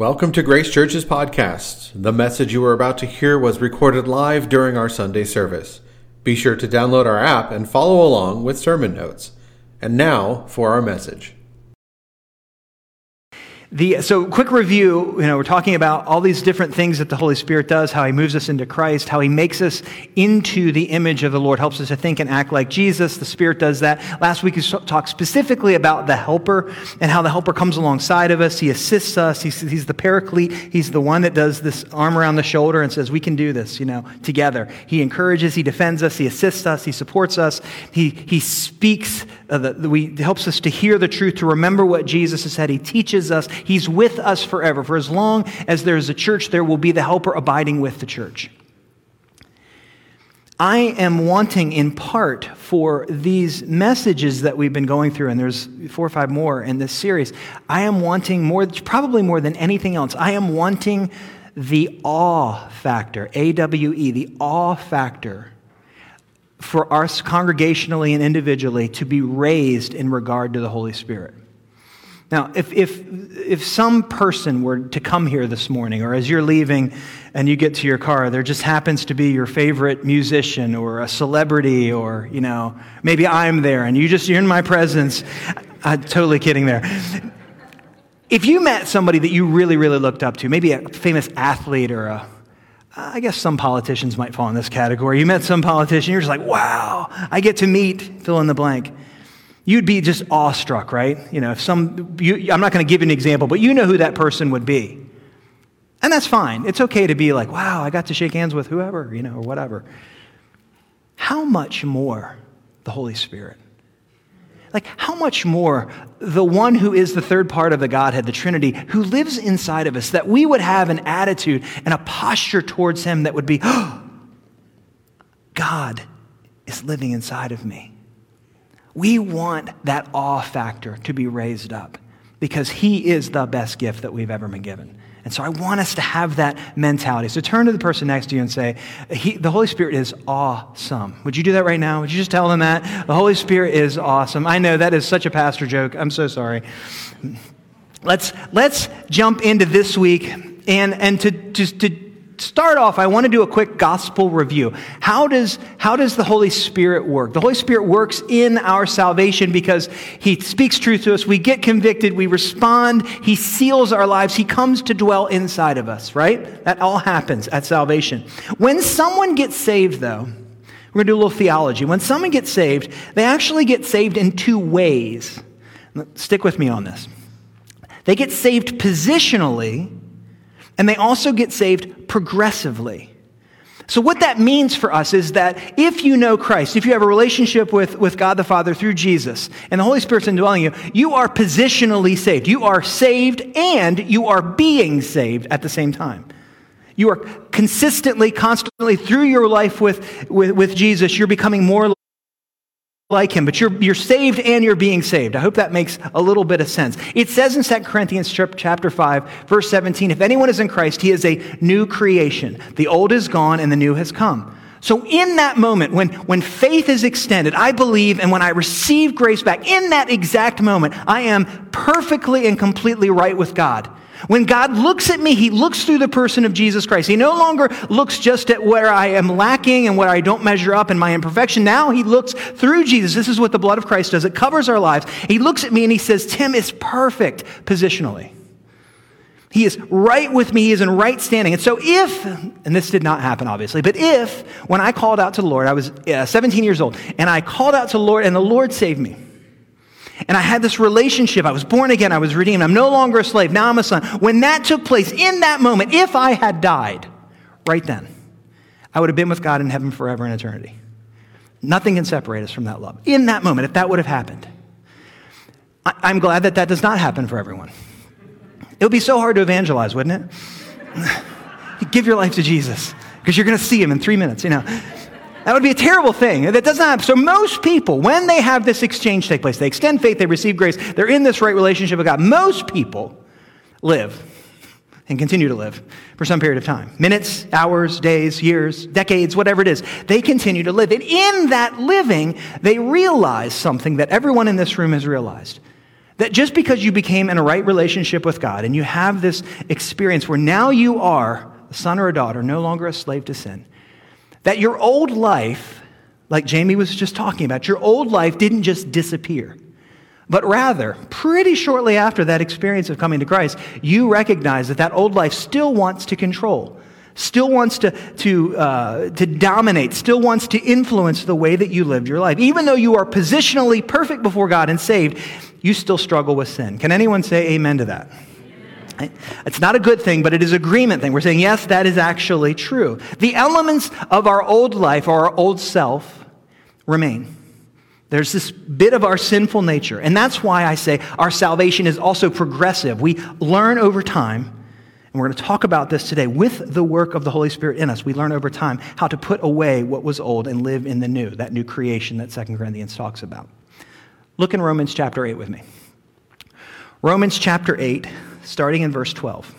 [0.00, 1.90] Welcome to Grace Church's podcast.
[1.94, 5.82] The message you are about to hear was recorded live during our Sunday service.
[6.24, 9.32] Be sure to download our app and follow along with sermon notes.
[9.78, 11.34] And now for our message.
[13.72, 15.14] The, so, quick review.
[15.20, 18.04] You know, we're talking about all these different things that the Holy Spirit does, how
[18.04, 19.84] He moves us into Christ, how He makes us
[20.16, 23.16] into the image of the Lord, helps us to think and act like Jesus.
[23.18, 24.20] The Spirit does that.
[24.20, 28.40] Last week, we talked specifically about the Helper and how the Helper comes alongside of
[28.40, 28.58] us.
[28.58, 29.40] He assists us.
[29.40, 30.50] He's, he's the Paraclete.
[30.50, 33.52] He's the one that does this arm around the shoulder and says, "We can do
[33.52, 34.68] this," you know, together.
[34.88, 35.54] He encourages.
[35.54, 36.16] He defends us.
[36.16, 36.84] He assists us.
[36.84, 37.60] He supports us.
[37.92, 39.26] He he speaks.
[39.48, 42.68] Uh, the, we helps us to hear the truth, to remember what Jesus has said.
[42.68, 43.46] He teaches us.
[43.64, 44.84] He's with us forever.
[44.84, 48.00] For as long as there is a church, there will be the helper abiding with
[48.00, 48.50] the church.
[50.58, 55.66] I am wanting, in part, for these messages that we've been going through, and there's
[55.88, 57.32] four or five more in this series.
[57.66, 61.10] I am wanting more, probably more than anything else, I am wanting
[61.56, 65.50] the awe factor, A W E, the awe factor
[66.58, 71.32] for us congregationally and individually to be raised in regard to the Holy Spirit.
[72.30, 73.02] Now, if, if,
[73.36, 76.92] if some person were to come here this morning, or as you're leaving
[77.34, 81.00] and you get to your car, there just happens to be your favorite musician or
[81.00, 85.24] a celebrity, or, you know, maybe I'm there and you just, you're in my presence.
[85.82, 86.82] I'm totally kidding there.
[88.28, 91.90] If you met somebody that you really, really looked up to, maybe a famous athlete
[91.90, 92.26] or a,
[92.94, 95.18] I guess some politicians might fall in this category.
[95.18, 98.54] You met some politician, you're just like, wow, I get to meet, fill in the
[98.54, 98.92] blank
[99.64, 101.18] you'd be just awestruck, right?
[101.32, 103.74] You know, if some, you, I'm not going to give you an example, but you
[103.74, 105.06] know who that person would be.
[106.02, 106.66] And that's fine.
[106.66, 109.34] It's okay to be like, wow, I got to shake hands with whoever, you know,
[109.34, 109.84] or whatever.
[111.16, 112.36] How much more
[112.84, 113.58] the Holy Spirit?
[114.72, 118.32] Like, how much more the one who is the third part of the Godhead, the
[118.32, 122.62] Trinity, who lives inside of us, that we would have an attitude and a posture
[122.62, 124.02] towards Him that would be, oh,
[125.54, 126.02] God
[126.66, 127.92] is living inside of me.
[128.94, 131.98] We want that awe factor to be raised up
[132.40, 134.98] because He is the best gift that we've ever been given.
[135.24, 137.28] And so I want us to have that mentality.
[137.28, 138.76] So turn to the person next to you and say,
[139.08, 141.20] The Holy Spirit is awesome.
[141.24, 142.00] Would you do that right now?
[142.00, 143.06] Would you just tell them that?
[143.06, 144.46] The Holy Spirit is awesome.
[144.46, 145.94] I know that is such a pastor joke.
[145.94, 146.62] I'm so sorry.
[148.02, 150.32] Let's, let's jump into this week
[150.66, 152.09] and, and to, to, to
[152.40, 154.70] start off, I want to do a quick gospel review.
[155.00, 157.32] How does, how does the Holy Spirit work?
[157.32, 161.26] The Holy Spirit works in our salvation because He speaks truth to us.
[161.26, 165.88] We get convicted, we respond, He seals our lives, He comes to dwell inside of
[165.88, 166.64] us, right?
[166.64, 168.22] That all happens at salvation.
[168.58, 170.28] When someone gets saved, though,
[170.92, 171.84] we're going to do a little theology.
[171.84, 175.40] When someone gets saved, they actually get saved in two ways.
[176.16, 177.08] Stick with me on this.
[178.04, 179.99] They get saved positionally
[180.80, 183.10] and they also get saved progressively.
[183.86, 187.02] So, what that means for us is that if you know Christ, if you have
[187.02, 190.72] a relationship with, with God the Father through Jesus, and the Holy Spirit's indwelling you,
[190.94, 192.48] you are positionally saved.
[192.48, 196.24] You are saved and you are being saved at the same time.
[196.96, 201.92] You are consistently, constantly, through your life with, with, with Jesus, you're becoming more
[203.10, 205.34] like him, but you're, you're saved and you're being saved.
[205.34, 206.96] I hope that makes a little bit of sense.
[207.16, 211.10] It says in 2 Corinthians chapter 5, verse 17, if anyone is in Christ, he
[211.10, 212.58] is a new creation.
[212.76, 214.56] The old is gone and the new has come.
[214.80, 219.14] So in that moment, when, when faith is extended, I believe, and when I receive
[219.14, 223.90] grace back, in that exact moment, I am perfectly and completely right with God.
[224.26, 227.08] When God looks at me, He looks through the person of Jesus Christ.
[227.08, 230.74] He no longer looks just at where I am lacking and where I don't measure
[230.74, 231.64] up in my imperfection.
[231.64, 233.14] Now He looks through Jesus.
[233.14, 234.24] This is what the blood of Christ does.
[234.24, 235.06] It covers our lives.
[235.28, 238.32] He looks at me and He says, Tim is perfect positionally.
[239.50, 240.62] He is right with me.
[240.62, 241.52] He is in right standing.
[241.52, 245.34] And so, if, and this did not happen, obviously, but if when I called out
[245.34, 248.04] to the Lord, I was uh, 17 years old, and I called out to the
[248.04, 249.16] Lord, and the Lord saved me.
[250.28, 251.46] And I had this relationship.
[251.46, 252.12] I was born again.
[252.12, 252.62] I was redeemed.
[252.62, 253.52] I'm no longer a slave.
[253.52, 254.04] Now I'm a son.
[254.20, 257.06] When that took place, in that moment, if I had died
[257.66, 258.06] right then,
[258.92, 260.76] I would have been with God in heaven forever in eternity.
[261.62, 262.98] Nothing can separate us from that love.
[263.04, 264.46] In that moment, if that would have happened,
[265.84, 267.70] I- am glad that that does not happen for everyone.
[268.78, 270.30] It would be so hard to evangelize, wouldn't
[270.94, 271.90] it?
[271.90, 274.50] Give your life to Jesus because you're going to see him in three minutes, you
[274.50, 274.64] know.
[275.44, 276.50] That would be a terrible thing.
[276.52, 277.04] That doesn't happen.
[277.04, 280.56] So most people, when they have this exchange take place, they extend faith, they receive
[280.56, 282.20] grace, they're in this right relationship with God.
[282.20, 283.16] Most people
[283.82, 284.22] live
[285.08, 285.82] and continue to live
[286.16, 289.82] for some period of time minutes, hours, days, years, decades, whatever it is.
[290.06, 290.92] They continue to live.
[290.92, 295.58] And in that living, they realize something that everyone in this room has realized
[296.18, 299.42] That just because you became in a right relationship with God and you have this
[299.70, 303.34] experience where now you are a son or a daughter, no longer a slave to
[303.34, 303.64] sin,
[304.42, 305.82] that your old life,
[306.28, 309.56] like Jamie was just talking about, your old life didn't just disappear.
[310.28, 314.92] But rather, pretty shortly after that experience of coming to Christ, you recognize that that
[314.92, 316.80] old life still wants to control,
[317.16, 321.84] still wants to, to, uh, to dominate, still wants to influence the way that you
[321.84, 322.38] lived your life.
[322.38, 325.18] Even though you are positionally perfect before God and saved,
[325.62, 326.78] you still struggle with sin.
[326.78, 328.08] Can anyone say amen to that?
[329.46, 331.12] It's not a good thing, but it is agreement thing.
[331.12, 332.98] We're saying, yes, that is actually true.
[333.18, 336.24] The elements of our old life or our old self
[336.86, 337.36] remain.
[338.10, 340.00] There's this bit of our sinful nature.
[340.00, 343.00] And that's why I say our salvation is also progressive.
[343.00, 344.46] We learn over time,
[345.12, 347.78] and we're going to talk about this today with the work of the Holy Spirit
[347.78, 348.04] in us.
[348.04, 351.06] We learn over time how to put away what was old and live in the
[351.06, 353.48] new, that new creation that 2 Corinthians talks about.
[354.38, 355.62] Look in Romans chapter 8 with me.
[357.02, 358.06] Romans chapter 8,
[358.50, 359.54] starting in verse 12.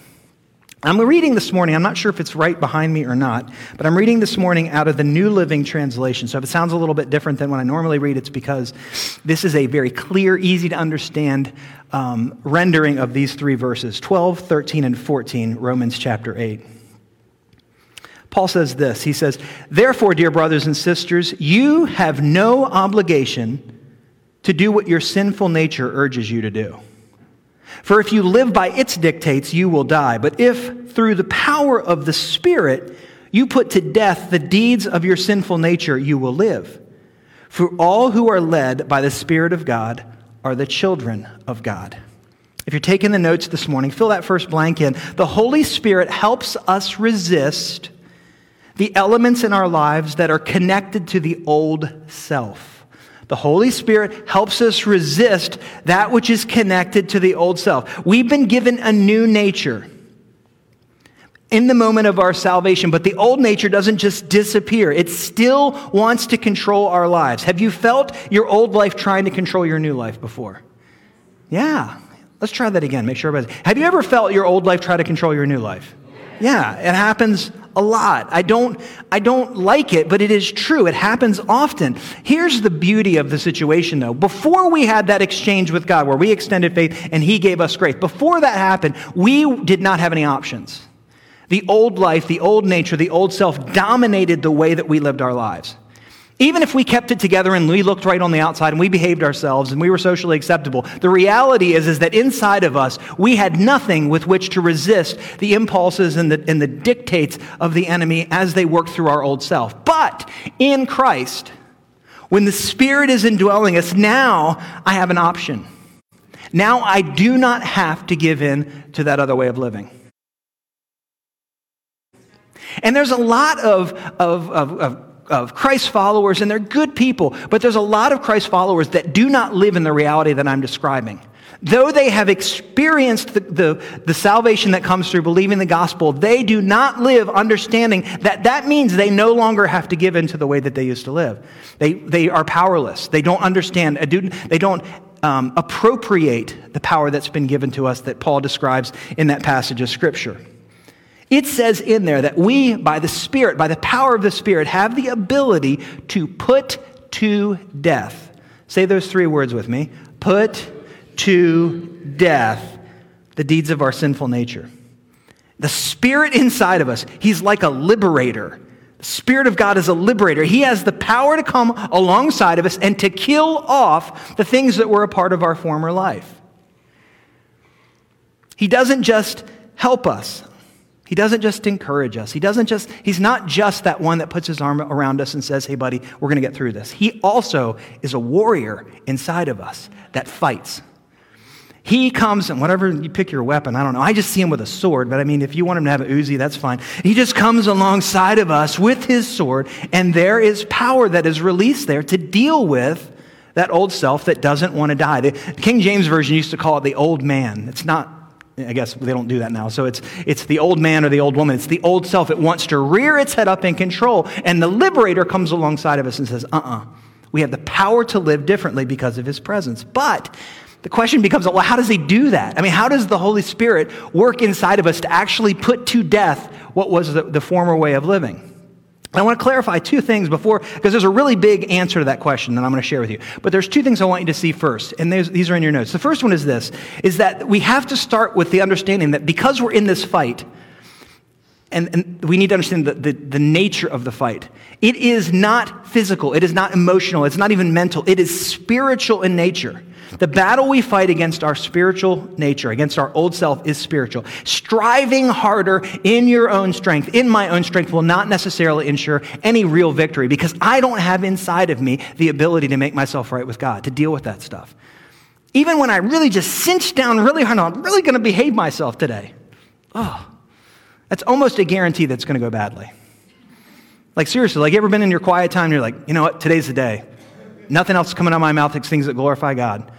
[0.84, 3.86] I'm reading this morning, I'm not sure if it's right behind me or not, but
[3.86, 6.28] I'm reading this morning out of the New Living Translation.
[6.28, 8.74] So if it sounds a little bit different than when I normally read, it's because
[9.24, 11.54] this is a very clear, easy to understand
[11.92, 16.62] um, rendering of these three verses 12, 13, and 14, Romans chapter 8.
[18.32, 19.38] Paul says this He says,
[19.70, 23.80] Therefore, dear brothers and sisters, you have no obligation
[24.44, 26.80] to do what your sinful nature urges you to do.
[27.84, 30.18] For if you live by its dictates, you will die.
[30.18, 32.98] But if through the power of the Spirit
[33.32, 36.82] you put to death the deeds of your sinful nature, you will live.
[37.50, 40.06] For all who are led by the Spirit of God
[40.44, 41.98] are the children of God.
[42.66, 44.96] If you're taking the notes this morning, fill that first blank in.
[45.16, 47.90] The Holy Spirit helps us resist
[48.76, 52.81] the elements in our lives that are connected to the old self.
[53.32, 58.06] The Holy Spirit helps us resist that which is connected to the old self.
[58.06, 59.90] We've been given a new nature
[61.50, 64.92] in the moment of our salvation, but the old nature doesn't just disappear.
[64.92, 67.44] It still wants to control our lives.
[67.44, 70.62] Have you felt your old life trying to control your new life before?
[71.50, 72.02] Yeah.
[72.42, 73.06] Let's try that again.
[73.06, 73.58] Make sure everybody.
[73.64, 75.96] Have you ever felt your old life try to control your new life?
[76.42, 78.28] Yeah, it happens a lot.
[78.32, 78.80] I don't,
[79.12, 80.88] I don't like it, but it is true.
[80.88, 81.98] It happens often.
[82.24, 84.14] Here's the beauty of the situation, though.
[84.14, 87.76] Before we had that exchange with God where we extended faith and He gave us
[87.78, 90.82] grace, before that happened, we did not have any options.
[91.50, 95.22] The old life, the old nature, the old self dominated the way that we lived
[95.22, 95.76] our lives.
[96.42, 98.90] Even if we kept it together and we looked right on the outside and we
[98.90, 102.98] behaved ourselves and we were socially acceptable, the reality is, is that inside of us,
[103.16, 107.76] we had nothing with which to resist the impulses and the, and the dictates of
[107.76, 109.86] the enemy as they work through our old self.
[109.86, 110.28] But
[110.58, 111.52] in Christ,
[112.30, 115.68] when the Spirit is indwelling us, now I have an option.
[116.52, 119.92] Now I do not have to give in to that other way of living.
[122.82, 127.36] And there's a lot of, of, of, of of Christ followers, and they're good people,
[127.50, 130.48] but there's a lot of Christ followers that do not live in the reality that
[130.48, 131.22] I'm describing.
[131.64, 136.42] Though they have experienced the, the, the, salvation that comes through believing the gospel, they
[136.42, 140.38] do not live understanding that that means they no longer have to give in to
[140.38, 141.46] the way that they used to live.
[141.78, 143.10] They, they are powerless.
[143.10, 144.84] They don't understand, they don't
[145.22, 149.82] um, appropriate the power that's been given to us that Paul describes in that passage
[149.82, 150.44] of Scripture.
[151.32, 154.68] It says in there that we, by the Spirit, by the power of the Spirit,
[154.68, 155.78] have the ability
[156.10, 156.78] to put
[157.14, 158.38] to death.
[158.68, 159.90] Say those three words with me
[160.20, 160.70] put
[161.16, 162.78] to death
[163.38, 164.70] the deeds of our sinful nature.
[165.58, 168.60] The Spirit inside of us, He's like a liberator.
[168.98, 170.44] The Spirit of God is a liberator.
[170.44, 174.76] He has the power to come alongside of us and to kill off the things
[174.76, 176.42] that were a part of our former life.
[178.58, 180.44] He doesn't just help us.
[181.12, 182.32] He doesn't just encourage us.
[182.32, 185.44] He doesn't just, he's not just that one that puts his arm around us and
[185.44, 186.90] says, hey, buddy, we're going to get through this.
[186.90, 190.82] He also is a warrior inside of us that fights.
[191.84, 194.00] He comes and whatever you pick your weapon, I don't know.
[194.00, 195.92] I just see him with a sword, but I mean, if you want him to
[195.92, 196.80] have an Uzi, that's fine.
[197.04, 201.42] He just comes alongside of us with his sword, and there is power that is
[201.42, 203.12] released there to deal with
[203.56, 205.20] that old self that doesn't want to die.
[205.20, 207.68] The King James Version used to call it the old man.
[207.68, 208.21] It's not
[208.68, 209.68] I guess they don't do that now.
[209.70, 211.56] So it's, it's the old man or the old woman.
[211.56, 212.30] It's the old self.
[212.30, 214.28] It wants to rear its head up in control.
[214.46, 216.78] And the liberator comes alongside of us and says, uh uh-uh.
[216.82, 216.86] uh
[217.32, 219.84] We have the power to live differently because of his presence.
[219.84, 220.36] But
[220.82, 222.58] the question becomes, well, how does he do that?
[222.58, 226.04] I mean, how does the Holy Spirit work inside of us to actually put to
[226.04, 228.51] death what was the, the former way of living?
[229.14, 232.22] I want to clarify two things before, because there's a really big answer to that
[232.22, 233.20] question that I'm going to share with you.
[233.42, 235.74] But there's two things I want you to see first, and these are in your
[235.74, 235.92] notes.
[235.92, 236.72] The first one is this,
[237.04, 240.46] is that we have to start with the understanding that because we're in this fight,
[241.72, 244.50] and, and we need to understand the, the, the nature of the fight.
[244.82, 249.24] It is not physical, it is not emotional, it's not even mental, it is spiritual
[249.24, 249.84] in nature.
[250.20, 254.26] The battle we fight against our spiritual nature, against our old self, is spiritual.
[254.44, 259.64] Striving harder in your own strength, in my own strength, will not necessarily ensure any
[259.64, 263.48] real victory because I don't have inside of me the ability to make myself right
[263.48, 264.76] with God, to deal with that stuff.
[265.54, 268.98] Even when I really just cinch down really hard, I'm really going to behave myself
[268.98, 269.34] today.
[269.96, 270.31] Oh,
[271.12, 272.90] that's almost a guarantee that's going to go badly.
[274.16, 276.24] Like, seriously, like, you ever been in your quiet time and you're like, you know
[276.24, 277.04] what, today's the day.
[277.68, 279.92] Nothing else coming out of my mouth except things that glorify God.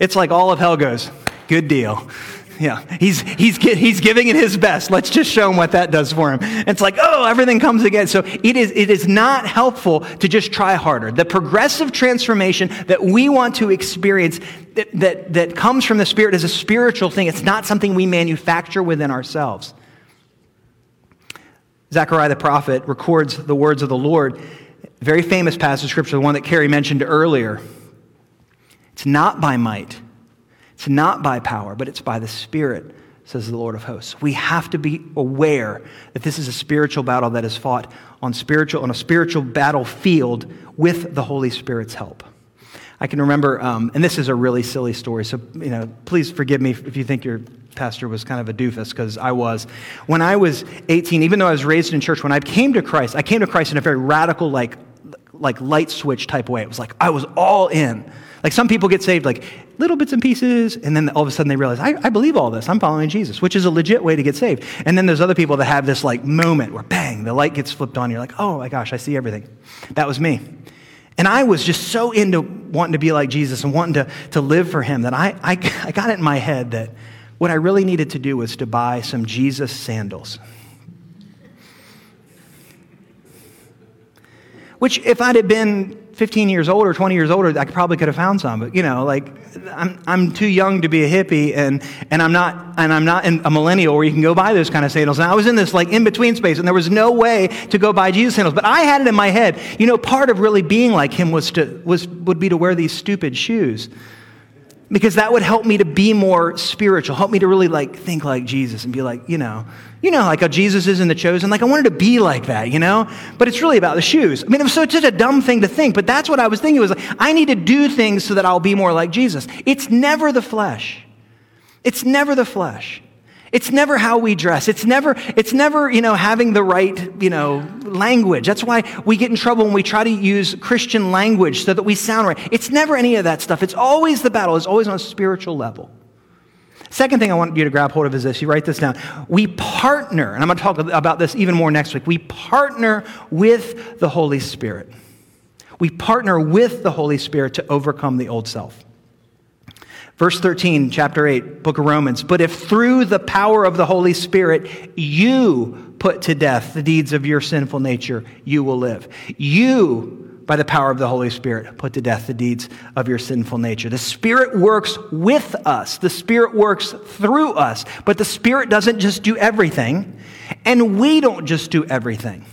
[0.00, 1.08] It's like all of hell goes,
[1.46, 2.10] good deal.
[2.58, 4.90] Yeah, he's, he's, he's giving it his best.
[4.90, 6.40] Let's just show him what that does for him.
[6.66, 8.08] It's like, oh, everything comes again.
[8.08, 11.12] So it is, it is not helpful to just try harder.
[11.12, 14.40] The progressive transformation that we want to experience
[14.74, 17.28] that, that, that comes from the Spirit is a spiritual thing.
[17.28, 19.72] It's not something we manufacture within ourselves.
[21.92, 24.40] Zechariah the prophet records the words of the Lord,
[25.00, 27.60] very famous passage of scripture, the one that Carrie mentioned earlier.
[28.92, 30.00] It's not by might,
[30.74, 34.20] it's not by power, but it's by the Spirit, says the Lord of hosts.
[34.20, 38.32] We have to be aware that this is a spiritual battle that is fought on
[38.32, 42.24] spiritual on a spiritual battlefield with the Holy Spirit's help.
[42.98, 46.30] I can remember, um, and this is a really silly story, so you know, please
[46.30, 47.42] forgive me if you think your
[47.76, 49.64] pastor was kind of a doofus, because I was.
[50.06, 52.82] When I was 18, even though I was raised in church, when I came to
[52.82, 54.76] Christ, I came to Christ in a very radical, like,
[55.32, 56.62] like light switch type way.
[56.62, 58.10] It was like I was all in.
[58.42, 59.42] Like some people get saved like
[59.78, 62.36] little bits and pieces, and then all of a sudden they realize, I, I believe
[62.36, 62.68] all this.
[62.68, 64.64] I'm following Jesus, which is a legit way to get saved.
[64.84, 67.72] And then there's other people that have this like moment where bang, the light gets
[67.72, 68.10] flipped on.
[68.10, 69.48] You're like, oh my gosh, I see everything.
[69.92, 70.40] That was me.
[71.18, 74.40] And I was just so into wanting to be like Jesus and wanting to, to
[74.40, 75.52] live for him that I, I,
[75.84, 76.90] I got it in my head that
[77.38, 80.38] what I really needed to do was to buy some Jesus sandals.
[84.78, 88.16] Which, if I'd have been 15 years older, 20 years older, I probably could have
[88.16, 88.60] found some.
[88.60, 89.28] But, you know, like,
[89.68, 93.26] I'm, I'm too young to be a hippie, and, and I'm not, and I'm not
[93.26, 95.18] a millennial where you can go buy those kind of sandals.
[95.18, 97.92] And I was in this, like, in-between space, and there was no way to go
[97.92, 98.54] buy Jesus sandals.
[98.54, 101.32] But I had it in my head, you know, part of really being like him
[101.32, 103.88] was to, was, would be to wear these stupid shoes
[104.90, 108.24] because that would help me to be more spiritual help me to really like think
[108.24, 109.66] like jesus and be like you know
[110.00, 111.50] you know like how jesus is in the chosen.
[111.50, 113.10] Like i wanted to be like that you know?
[113.38, 114.44] But it's really about the shoes.
[114.44, 116.60] I mean it was such a dumb thing to think but that's what i was
[116.60, 116.80] thinking.
[116.80, 119.48] Was like i need to do things so that i'll be more like jesus.
[119.64, 121.02] It's never the flesh.
[121.82, 123.02] It's never the flesh
[123.52, 124.68] it's never how we dress.
[124.68, 128.46] It's never, it's never, you know, having the right, you know, language.
[128.46, 131.82] That's why we get in trouble when we try to use Christian language so that
[131.82, 132.48] we sound right.
[132.50, 133.62] It's never any of that stuff.
[133.62, 134.56] It's always the battle.
[134.56, 135.90] It's always on a spiritual level.
[136.90, 138.40] Second thing I want you to grab hold of is this.
[138.40, 138.96] You write this down.
[139.28, 142.06] We partner, and I'm going to talk about this even more next week.
[142.06, 144.90] We partner with the Holy Spirit.
[145.78, 148.85] We partner with the Holy Spirit to overcome the old self.
[150.16, 152.22] Verse 13, chapter 8, book of Romans.
[152.22, 157.12] But if through the power of the Holy Spirit you put to death the deeds
[157.12, 159.08] of your sinful nature, you will live.
[159.36, 163.18] You, by the power of the Holy Spirit, put to death the deeds of your
[163.18, 163.90] sinful nature.
[163.90, 169.22] The Spirit works with us, the Spirit works through us, but the Spirit doesn't just
[169.22, 170.18] do everything,
[170.64, 172.46] and we don't just do everything.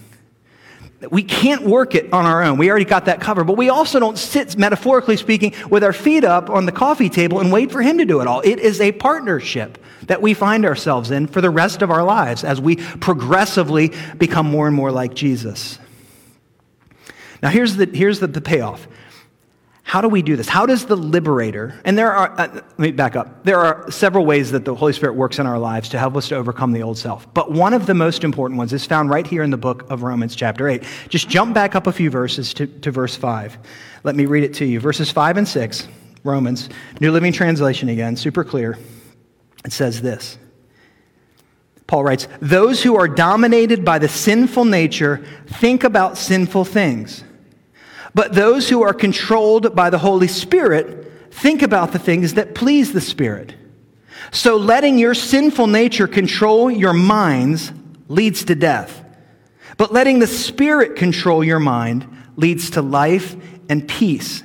[1.12, 2.58] We can't work it on our own.
[2.58, 3.46] We already got that covered.
[3.46, 7.40] But we also don't sit, metaphorically speaking, with our feet up on the coffee table
[7.40, 8.42] and wait for Him to do it all.
[8.42, 12.44] It is a partnership that we find ourselves in for the rest of our lives
[12.44, 15.80] as we progressively become more and more like Jesus.
[17.42, 18.88] Now, here's the, here's the, the payoff
[19.84, 20.48] how do we do this?
[20.48, 23.44] How does the liberator, and there are, uh, let me back up.
[23.44, 26.30] There are several ways that the Holy Spirit works in our lives to help us
[26.30, 27.32] to overcome the old self.
[27.34, 30.02] But one of the most important ones is found right here in the book of
[30.02, 30.84] Romans, chapter 8.
[31.10, 33.58] Just jump back up a few verses to, to verse 5.
[34.04, 34.80] Let me read it to you.
[34.80, 35.88] Verses 5 and 6,
[36.24, 36.70] Romans,
[37.02, 38.78] New Living Translation again, super clear.
[39.66, 40.38] It says this.
[41.88, 47.24] Paul writes, Those who are dominated by the sinful nature think about sinful things
[48.14, 52.94] but those who are controlled by the Holy Spirit think about the things that please
[52.94, 53.56] the Spirit.
[54.32, 57.72] So letting your sinful nature control your minds
[58.08, 59.04] leads to death.
[59.78, 63.36] But letting the Spirit control your mind leads to life
[63.70, 64.44] and peace.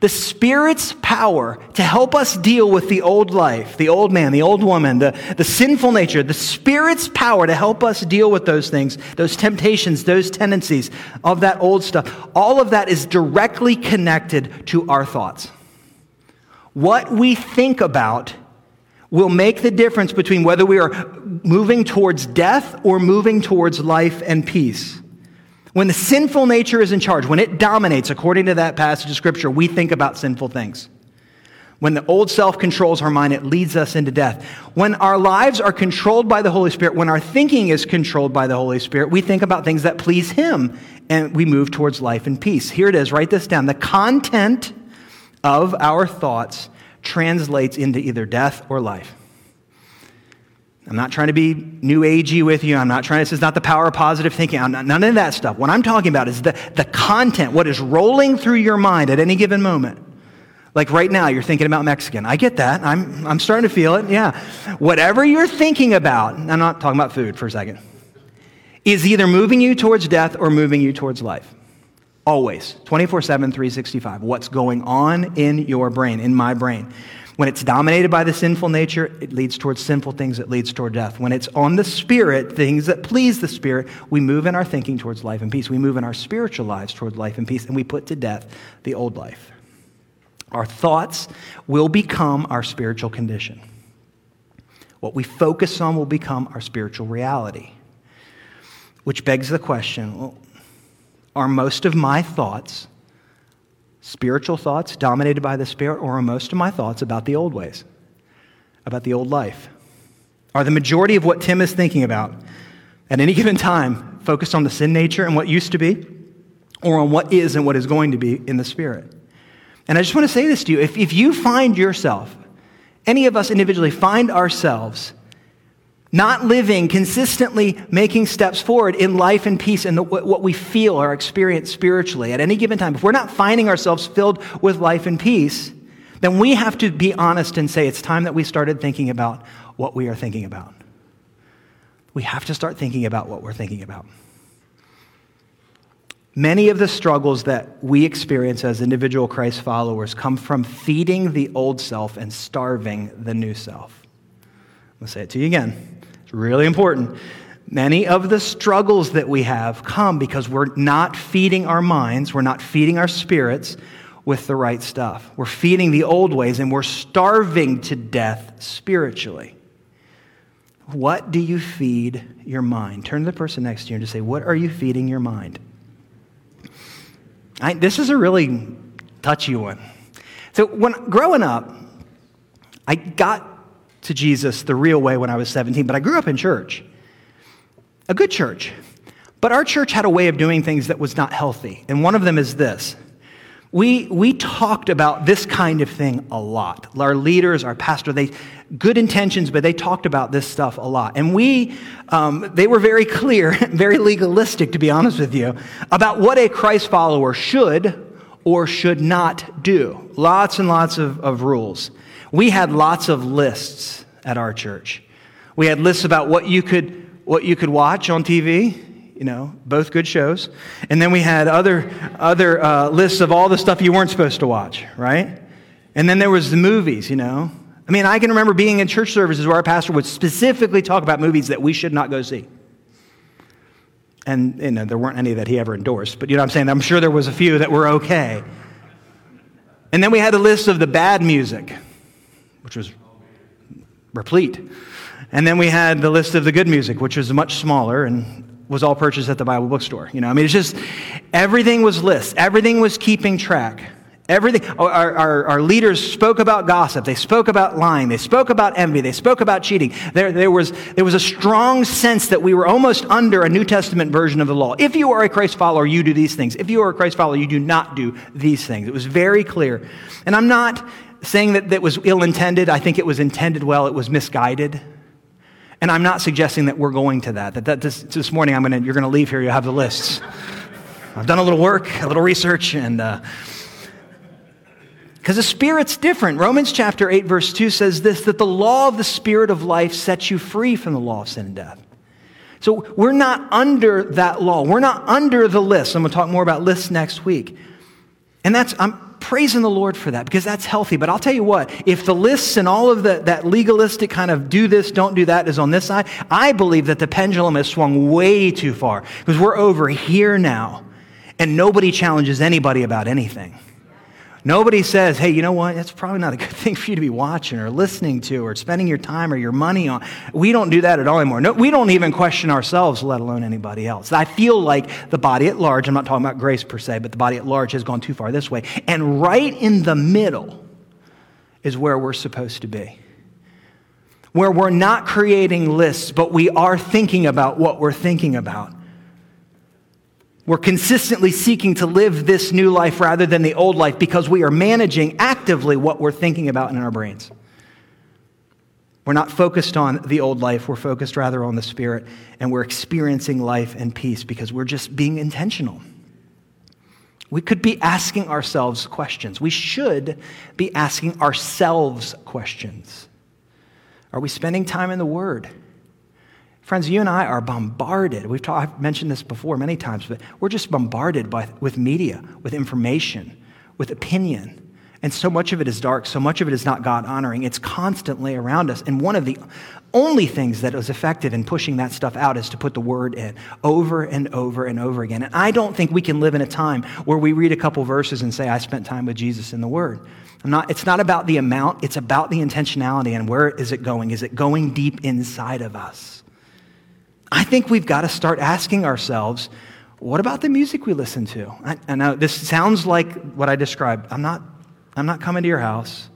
[0.00, 4.42] The Spirit's power to help us deal with the old life, the old man, the
[4.42, 8.68] old woman, the, the sinful nature, the Spirit's power to help us deal with those
[8.68, 10.90] things, those temptations, those tendencies
[11.24, 15.48] of that old stuff, all of that is directly connected to our thoughts.
[16.74, 18.34] What we think about
[19.10, 20.90] will make the difference between whether we are
[21.42, 25.00] moving towards death or moving towards life and peace.
[25.76, 29.16] When the sinful nature is in charge, when it dominates, according to that passage of
[29.16, 30.88] Scripture, we think about sinful things.
[31.80, 34.42] When the old self controls our mind, it leads us into death.
[34.72, 38.46] When our lives are controlled by the Holy Spirit, when our thinking is controlled by
[38.46, 40.78] the Holy Spirit, we think about things that please Him
[41.10, 42.70] and we move towards life and peace.
[42.70, 43.66] Here it is, write this down.
[43.66, 44.72] The content
[45.44, 46.70] of our thoughts
[47.02, 49.14] translates into either death or life.
[50.88, 52.76] I'm not trying to be new agey with you.
[52.76, 54.60] I'm not trying this is not the power of positive thinking.
[54.60, 55.58] I'm not, none of that stuff.
[55.58, 59.18] What I'm talking about is the, the content, what is rolling through your mind at
[59.18, 59.98] any given moment.
[60.76, 62.24] Like right now, you're thinking about Mexican.
[62.26, 62.82] I get that.
[62.82, 64.08] I'm, I'm starting to feel it.
[64.10, 64.38] Yeah.
[64.78, 67.78] Whatever you're thinking about, I'm not talking about food for a second,
[68.84, 71.52] is either moving you towards death or moving you towards life.
[72.26, 72.74] Always.
[72.84, 74.22] 24 7, 365.
[74.22, 76.92] What's going on in your brain, in my brain.
[77.36, 80.94] When it's dominated by the sinful nature, it leads towards sinful things, it leads toward
[80.94, 81.20] death.
[81.20, 84.96] When it's on the spirit, things that please the spirit, we move in our thinking
[84.96, 85.68] towards life and peace.
[85.68, 88.46] We move in our spiritual lives towards life and peace, and we put to death
[88.84, 89.52] the old life.
[90.50, 91.28] Our thoughts
[91.66, 93.60] will become our spiritual condition.
[95.00, 97.70] What we focus on will become our spiritual reality.
[99.04, 100.38] Which begs the question well,
[101.36, 102.88] are most of my thoughts
[104.06, 107.52] spiritual thoughts dominated by the Spirit, or are most of my thoughts about the old
[107.52, 107.82] ways,
[108.86, 109.68] about the old life?
[110.54, 112.32] Are the majority of what Tim is thinking about
[113.10, 116.06] at any given time focused on the sin nature and what used to be,
[116.82, 119.12] or on what is and what is going to be in the Spirit?
[119.88, 122.34] And I just want to say this to you if, if you find yourself,
[123.06, 125.14] any of us individually find ourselves
[126.16, 131.00] not living, consistently making steps forward in life and peace and the, what we feel
[131.00, 135.06] or experience spiritually at any given time, if we're not finding ourselves filled with life
[135.06, 135.70] and peace,
[136.22, 139.46] then we have to be honest and say it's time that we started thinking about
[139.76, 140.74] what we are thinking about.
[142.14, 144.06] We have to start thinking about what we're thinking about.
[146.34, 151.50] Many of the struggles that we experience as individual Christ followers come from feeding the
[151.54, 154.02] old self and starving the new self.
[155.00, 155.95] I'll say it to you again.
[156.36, 157.16] Really important.
[157.66, 162.42] Many of the struggles that we have come because we're not feeding our minds, we're
[162.42, 163.78] not feeding our spirits
[164.26, 165.30] with the right stuff.
[165.36, 169.56] We're feeding the old ways and we're starving to death spiritually.
[170.88, 173.06] What do you feed your mind?
[173.06, 175.20] Turn to the person next to you and just say, What are you feeding your
[175.20, 175.58] mind?
[177.62, 178.76] I, this is a really
[179.22, 179.80] touchy one.
[180.52, 181.74] So, when growing up,
[182.86, 183.55] I got
[184.06, 186.82] to Jesus the real way when I was 17, but I grew up in church,
[188.08, 188.72] a good church.
[189.40, 191.84] But our church had a way of doing things that was not healthy.
[191.88, 192.96] And one of them is this.
[193.72, 196.98] We, we talked about this kind of thing a lot.
[196.98, 198.30] Our leaders, our pastor, they
[198.78, 201.16] good intentions, but they talked about this stuff a lot.
[201.16, 201.76] And we,
[202.08, 205.54] um, they were very clear, very legalistic, to be honest with you,
[205.92, 208.02] about what a Christ follower should
[208.44, 210.10] or should not do.
[210.16, 211.90] Lots and lots of, of rules.
[212.36, 215.02] We had lots of lists at our church.
[215.56, 219.54] We had lists about what you could, what you could watch on TV, you know,
[219.64, 220.50] both good shows.
[220.90, 224.40] And then we had other, other uh, lists of all the stuff you weren't supposed
[224.40, 225.40] to watch, right?
[225.94, 227.50] And then there was the movies, you know.
[227.88, 231.02] I mean, I can remember being in church services where our pastor would specifically talk
[231.02, 232.46] about movies that we should not go see.
[234.26, 236.52] And you know, there weren't any that he ever endorsed, but you know what I'm
[236.52, 236.68] saying?
[236.68, 238.44] I'm sure there was a few that were okay.
[239.90, 241.72] And then we had a list of the bad music
[242.66, 242.92] which was
[244.12, 244.60] replete.
[245.30, 248.66] And then we had the list of the good music, which was much smaller and
[248.68, 250.10] was all purchased at the Bible bookstore.
[250.12, 250.74] You know, I mean, it's just
[251.32, 253.92] everything was lists, everything was keeping track.
[254.28, 257.04] Everything, our, our, our, leaders spoke about gossip.
[257.04, 258.08] They spoke about lying.
[258.08, 259.00] They spoke about envy.
[259.00, 259.94] They spoke about cheating.
[260.14, 263.62] There, there, was, there was a strong sense that we were almost under a New
[263.62, 264.74] Testament version of the law.
[264.80, 266.56] If you are a Christ follower, you do these things.
[266.56, 268.88] If you are a Christ follower, you do not do these things.
[268.88, 269.88] It was very clear.
[270.26, 270.84] And I'm not
[271.26, 272.68] saying that that was ill intended.
[272.68, 274.80] I think it was intended well, it was misguided.
[275.80, 277.54] And I'm not suggesting that we're going to that.
[277.54, 279.72] That, that this, this morning, I'm gonna, you're going to leave here, you have the
[279.72, 280.20] lists.
[281.14, 283.20] I've done a little work, a little research, and Uh,
[285.26, 286.38] because the Spirit's different.
[286.38, 289.92] Romans chapter 8, verse 2 says this that the law of the Spirit of life
[289.92, 291.84] sets you free from the law of sin and death.
[292.60, 294.62] So we're not under that law.
[294.62, 295.96] We're not under the list.
[295.96, 297.56] I'm going to talk more about lists next week.
[298.44, 300.96] And that's, I'm, praising the Lord for that because that's healthy.
[300.96, 304.30] But I'll tell you what, if the lists and all of the, that legalistic kind
[304.30, 307.54] of do this, don't do that is on this side, I believe that the pendulum
[307.54, 310.84] has swung way too far because we're over here now
[311.38, 313.58] and nobody challenges anybody about anything.
[314.46, 315.74] Nobody says, hey, you know what?
[315.74, 318.54] That's probably not a good thing for you to be watching or listening to or
[318.54, 320.06] spending your time or your money on.
[320.32, 321.40] We don't do that at all anymore.
[321.40, 324.12] No, we don't even question ourselves, let alone anybody else.
[324.12, 327.10] I feel like the body at large, I'm not talking about grace per se, but
[327.10, 328.62] the body at large has gone too far this way.
[328.86, 330.64] And right in the middle
[331.64, 333.00] is where we're supposed to be.
[334.30, 338.72] Where we're not creating lists, but we are thinking about what we're thinking about.
[340.46, 344.44] We're consistently seeking to live this new life rather than the old life because we
[344.44, 347.32] are managing actively what we're thinking about in our brains.
[349.04, 352.06] We're not focused on the old life, we're focused rather on the spirit,
[352.40, 355.80] and we're experiencing life and peace because we're just being intentional.
[357.30, 359.40] We could be asking ourselves questions.
[359.40, 360.18] We should
[360.56, 363.08] be asking ourselves questions.
[364.12, 365.48] Are we spending time in the Word?
[366.66, 368.26] Friends, you and I are bombarded.
[368.26, 372.52] We've I've mentioned this before many times, but we're just bombarded by, with media, with
[372.52, 373.40] information,
[373.78, 374.76] with opinion.
[375.00, 377.44] And so much of it is dark, so much of it is not God honoring.
[377.44, 378.82] It's constantly around us.
[378.82, 379.38] And one of the
[379.94, 383.14] only things that is effective in pushing that stuff out is to put the word
[383.14, 385.22] in over and over and over again.
[385.22, 387.84] And I don't think we can live in a time where we read a couple
[387.84, 390.00] verses and say, I spent time with Jesus in the word.
[390.44, 394.10] Not, it's not about the amount, it's about the intentionality and where is it going?
[394.10, 396.24] Is it going deep inside of us?
[397.36, 399.50] I think we've got to start asking ourselves,
[399.98, 401.52] what about the music we listen to?
[401.62, 404.06] I, I, know this sounds like what I described.
[404.10, 404.40] I'm not,
[404.96, 406.08] I'm not coming to your house.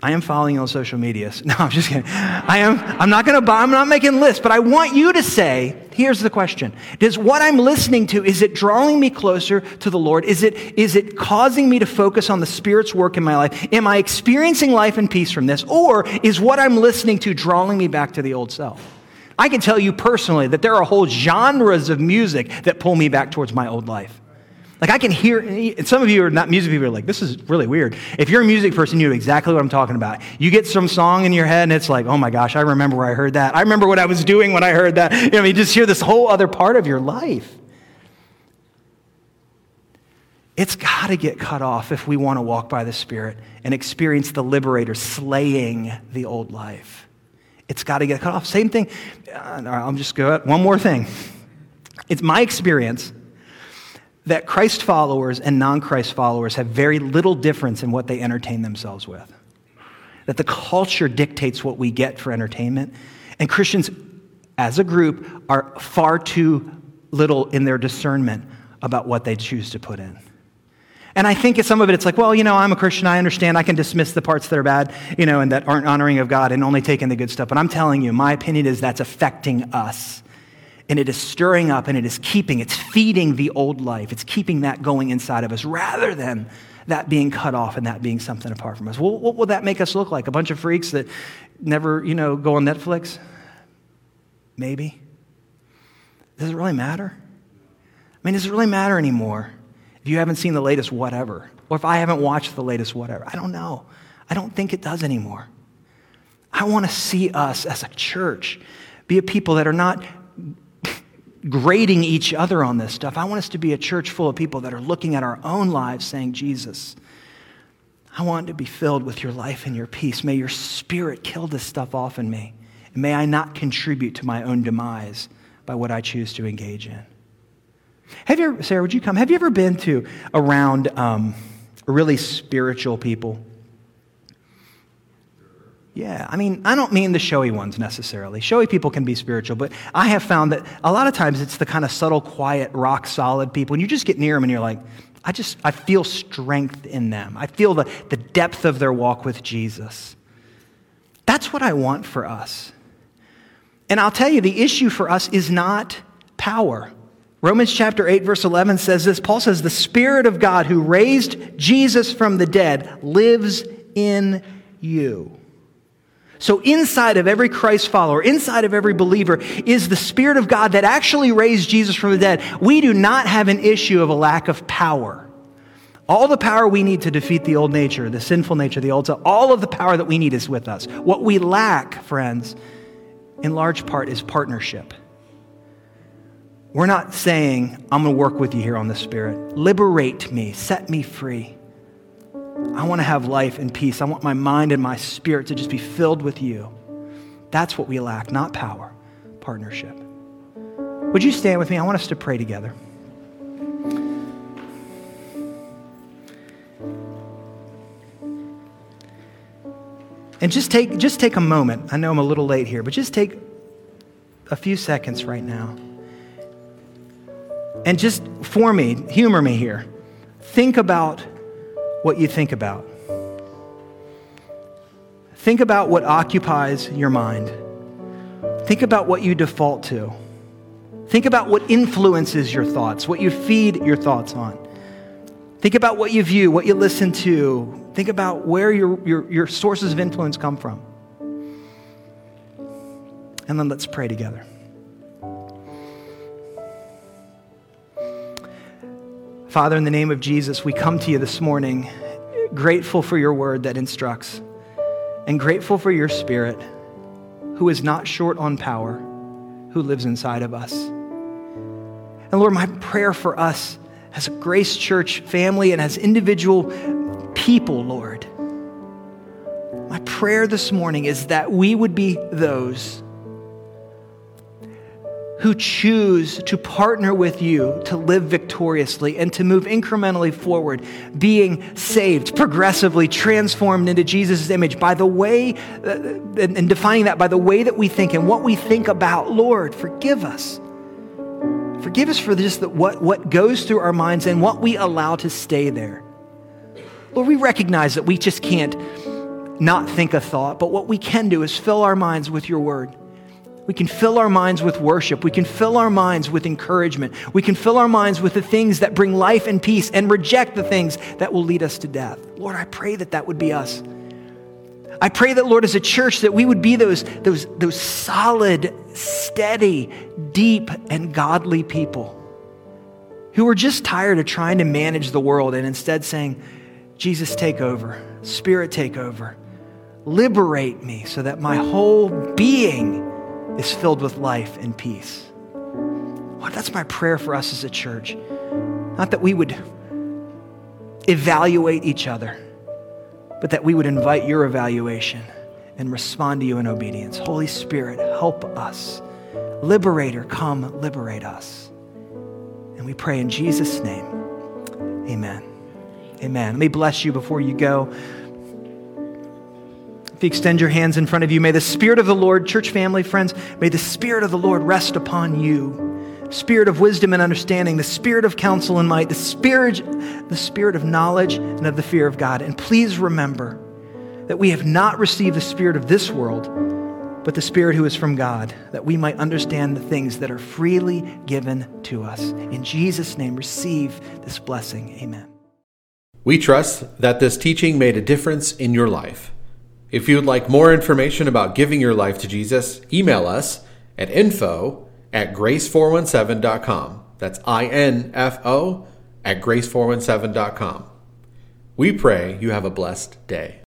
[0.00, 1.32] I am following you on social media.
[1.44, 2.04] No, I'm just kidding.
[2.06, 5.12] I am, I'm not going to buy, I'm not making lists, but I want you
[5.14, 6.72] to say, here's the question.
[7.00, 10.24] Does what I'm listening to, is it drawing me closer to the Lord?
[10.24, 13.66] Is it, is it causing me to focus on the Spirit's work in my life?
[13.72, 15.64] Am I experiencing life and peace from this?
[15.64, 18.99] Or is what I'm listening to drawing me back to the old self?
[19.40, 23.08] I can tell you personally that there are whole genres of music that pull me
[23.08, 24.20] back towards my old life.
[24.82, 27.22] Like I can hear, and some of you are not music people are like, this
[27.22, 27.96] is really weird.
[28.18, 30.20] If you're a music person, you know exactly what I'm talking about.
[30.38, 32.96] You get some song in your head and it's like, oh my gosh, I remember
[32.96, 33.56] where I heard that.
[33.56, 35.10] I remember what I was doing when I heard that.
[35.12, 37.50] You know, you just hear this whole other part of your life.
[40.54, 43.72] It's got to get cut off if we want to walk by the Spirit and
[43.72, 47.06] experience the liberator slaying the old life.
[47.70, 48.46] It's got to get cut off.
[48.46, 48.88] Same thing.
[49.32, 51.06] Uh, I'll just go one more thing.
[52.08, 53.12] It's my experience
[54.26, 58.62] that Christ followers and non Christ followers have very little difference in what they entertain
[58.62, 59.32] themselves with.
[60.26, 62.92] That the culture dictates what we get for entertainment.
[63.38, 63.88] And Christians,
[64.58, 66.68] as a group, are far too
[67.12, 68.44] little in their discernment
[68.82, 70.18] about what they choose to put in.
[71.14, 73.06] And I think some of it, it's like, well, you know, I'm a Christian.
[73.06, 73.58] I understand.
[73.58, 76.28] I can dismiss the parts that are bad, you know, and that aren't honoring of
[76.28, 77.48] God and only taking the good stuff.
[77.48, 80.22] But I'm telling you, my opinion is that's affecting us.
[80.88, 84.12] And it is stirring up and it is keeping, it's feeding the old life.
[84.12, 86.48] It's keeping that going inside of us rather than
[86.86, 88.98] that being cut off and that being something apart from us.
[88.98, 90.26] Well, what will that make us look like?
[90.26, 91.06] A bunch of freaks that
[91.60, 93.18] never, you know, go on Netflix?
[94.56, 95.00] Maybe.
[96.38, 97.16] Does it really matter?
[97.16, 99.52] I mean, does it really matter anymore?
[100.02, 103.24] If you haven't seen the latest whatever, or if I haven't watched the latest whatever.
[103.26, 103.84] I don't know.
[104.28, 105.48] I don't think it does anymore.
[106.52, 108.60] I want to see us as a church
[109.06, 110.04] be a people that are not
[111.48, 113.16] grading each other on this stuff.
[113.16, 115.40] I want us to be a church full of people that are looking at our
[115.42, 116.96] own lives saying, Jesus,
[118.16, 120.22] I want to be filled with your life and your peace.
[120.22, 122.54] May your spirit kill this stuff off in me.
[122.92, 125.28] And may I not contribute to my own demise
[125.64, 127.04] by what I choose to engage in.
[128.24, 129.16] Have you ever, Sarah, would you come?
[129.16, 131.34] Have you ever been to around um,
[131.86, 133.44] really spiritual people?
[135.92, 138.40] Yeah, I mean, I don't mean the showy ones necessarily.
[138.40, 141.56] Showy people can be spiritual, but I have found that a lot of times it's
[141.56, 143.74] the kind of subtle, quiet, rock solid people.
[143.74, 144.78] And you just get near them and you're like,
[145.24, 147.36] I just, I feel strength in them.
[147.36, 150.16] I feel the, the depth of their walk with Jesus.
[151.26, 152.72] That's what I want for us.
[153.88, 156.00] And I'll tell you, the issue for us is not
[156.36, 156.92] power.
[157.42, 161.56] Romans chapter 8, verse 11 says this Paul says, The Spirit of God who raised
[161.56, 164.42] Jesus from the dead lives in
[164.80, 165.36] you.
[166.38, 170.72] So, inside of every Christ follower, inside of every believer, is the Spirit of God
[170.72, 172.42] that actually raised Jesus from the dead.
[172.60, 175.26] We do not have an issue of a lack of power.
[176.08, 179.06] All the power we need to defeat the old nature, the sinful nature, the old
[179.06, 180.86] self, all of the power that we need is with us.
[180.86, 182.56] What we lack, friends,
[183.42, 184.92] in large part, is partnership.
[186.72, 189.56] We're not saying, I'm going to work with you here on the Spirit.
[189.56, 191.56] Liberate me, set me free.
[192.74, 194.00] I want to have life and peace.
[194.00, 196.72] I want my mind and my spirit to just be filled with you.
[197.50, 198.92] That's what we lack, not power,
[199.40, 199.96] partnership.
[201.12, 201.78] Would you stand with me?
[201.78, 202.72] I want us to pray together.
[210.40, 211.92] And just take, just take a moment.
[211.92, 213.36] I know I'm a little late here, but just take
[214.52, 215.76] a few seconds right now.
[217.86, 219.86] And just for me, humor me here.
[220.40, 221.20] Think about
[222.02, 222.86] what you think about.
[225.36, 227.50] Think about what occupies your mind.
[228.66, 230.12] Think about what you default to.
[231.08, 234.58] Think about what influences your thoughts, what you feed your thoughts on.
[235.60, 237.90] Think about what you view, what you listen to.
[237.94, 240.82] Think about where your, your, your sources of influence come from.
[243.48, 244.44] And then let's pray together.
[249.50, 251.90] Father, in the name of Jesus, we come to you this morning
[252.54, 254.40] grateful for your word that instructs
[255.26, 256.56] and grateful for your spirit
[257.56, 258.92] who is not short on power,
[259.72, 260.72] who lives inside of us.
[260.72, 263.76] And Lord, my prayer for us
[264.14, 266.72] as a Grace Church family and as individual
[267.34, 268.24] people, Lord,
[269.88, 273.02] my prayer this morning is that we would be those
[275.40, 280.84] who choose to partner with you to live victoriously and to move incrementally forward,
[281.18, 287.26] being saved, progressively transformed into Jesus' image by the way, uh, and defining that by
[287.26, 289.32] the way that we think and what we think about.
[289.32, 290.60] Lord, forgive us.
[291.82, 295.30] Forgive us for just what, what goes through our minds and what we allow to
[295.30, 296.04] stay there.
[297.12, 298.76] Lord, we recognize that we just can't
[299.58, 302.60] not think a thought, but what we can do is fill our minds with your
[302.60, 302.94] word.
[303.70, 305.22] We can fill our minds with worship.
[305.22, 307.14] We can fill our minds with encouragement.
[307.32, 310.56] We can fill our minds with the things that bring life and peace and reject
[310.56, 312.18] the things that will lead us to death.
[312.36, 313.80] Lord, I pray that that would be us.
[315.00, 318.74] I pray that, Lord, as a church, that we would be those, those, those solid,
[318.96, 319.88] steady,
[320.32, 322.20] deep, and godly people
[323.34, 326.42] who are just tired of trying to manage the world and instead saying,
[326.98, 329.36] Jesus, take over, Spirit, take over,
[330.06, 333.08] liberate me so that my whole being
[333.58, 335.26] is filled with life and peace.
[335.54, 338.16] Lord, that's my prayer for us as a church.
[338.96, 339.56] Not that we would
[341.08, 342.38] evaluate each other,
[343.40, 345.22] but that we would invite your evaluation
[345.78, 347.18] and respond to you in obedience.
[347.18, 349.00] Holy Spirit, help us.
[349.62, 351.70] Liberator, come liberate us.
[352.76, 354.06] And we pray in Jesus' name.
[355.08, 355.42] Amen.
[356.22, 356.52] Amen.
[356.54, 357.92] Let me bless you before you go.
[360.20, 362.46] If you extend your hands in front of you, may the Spirit of the Lord,
[362.46, 366.26] church family, friends, may the Spirit of the Lord rest upon you.
[366.28, 369.76] Spirit of wisdom and understanding, the spirit of counsel and might, the spirit,
[370.28, 372.42] the spirit of knowledge and of the fear of God.
[372.42, 373.58] And please remember
[374.26, 376.50] that we have not received the spirit of this world,
[377.24, 380.38] but the spirit who is from God, that we might understand the things that are
[380.38, 382.20] freely given to us.
[382.20, 384.98] In Jesus' name, receive this blessing.
[385.00, 385.26] Amen.
[386.24, 389.32] We trust that this teaching made a difference in your life.
[389.90, 393.64] If you'd like more information about giving your life to Jesus, email us
[393.98, 397.04] at info at grace417.com.
[397.18, 398.86] That's I N F O
[399.24, 400.84] at grace417.com.
[401.76, 403.62] We pray you have a blessed day.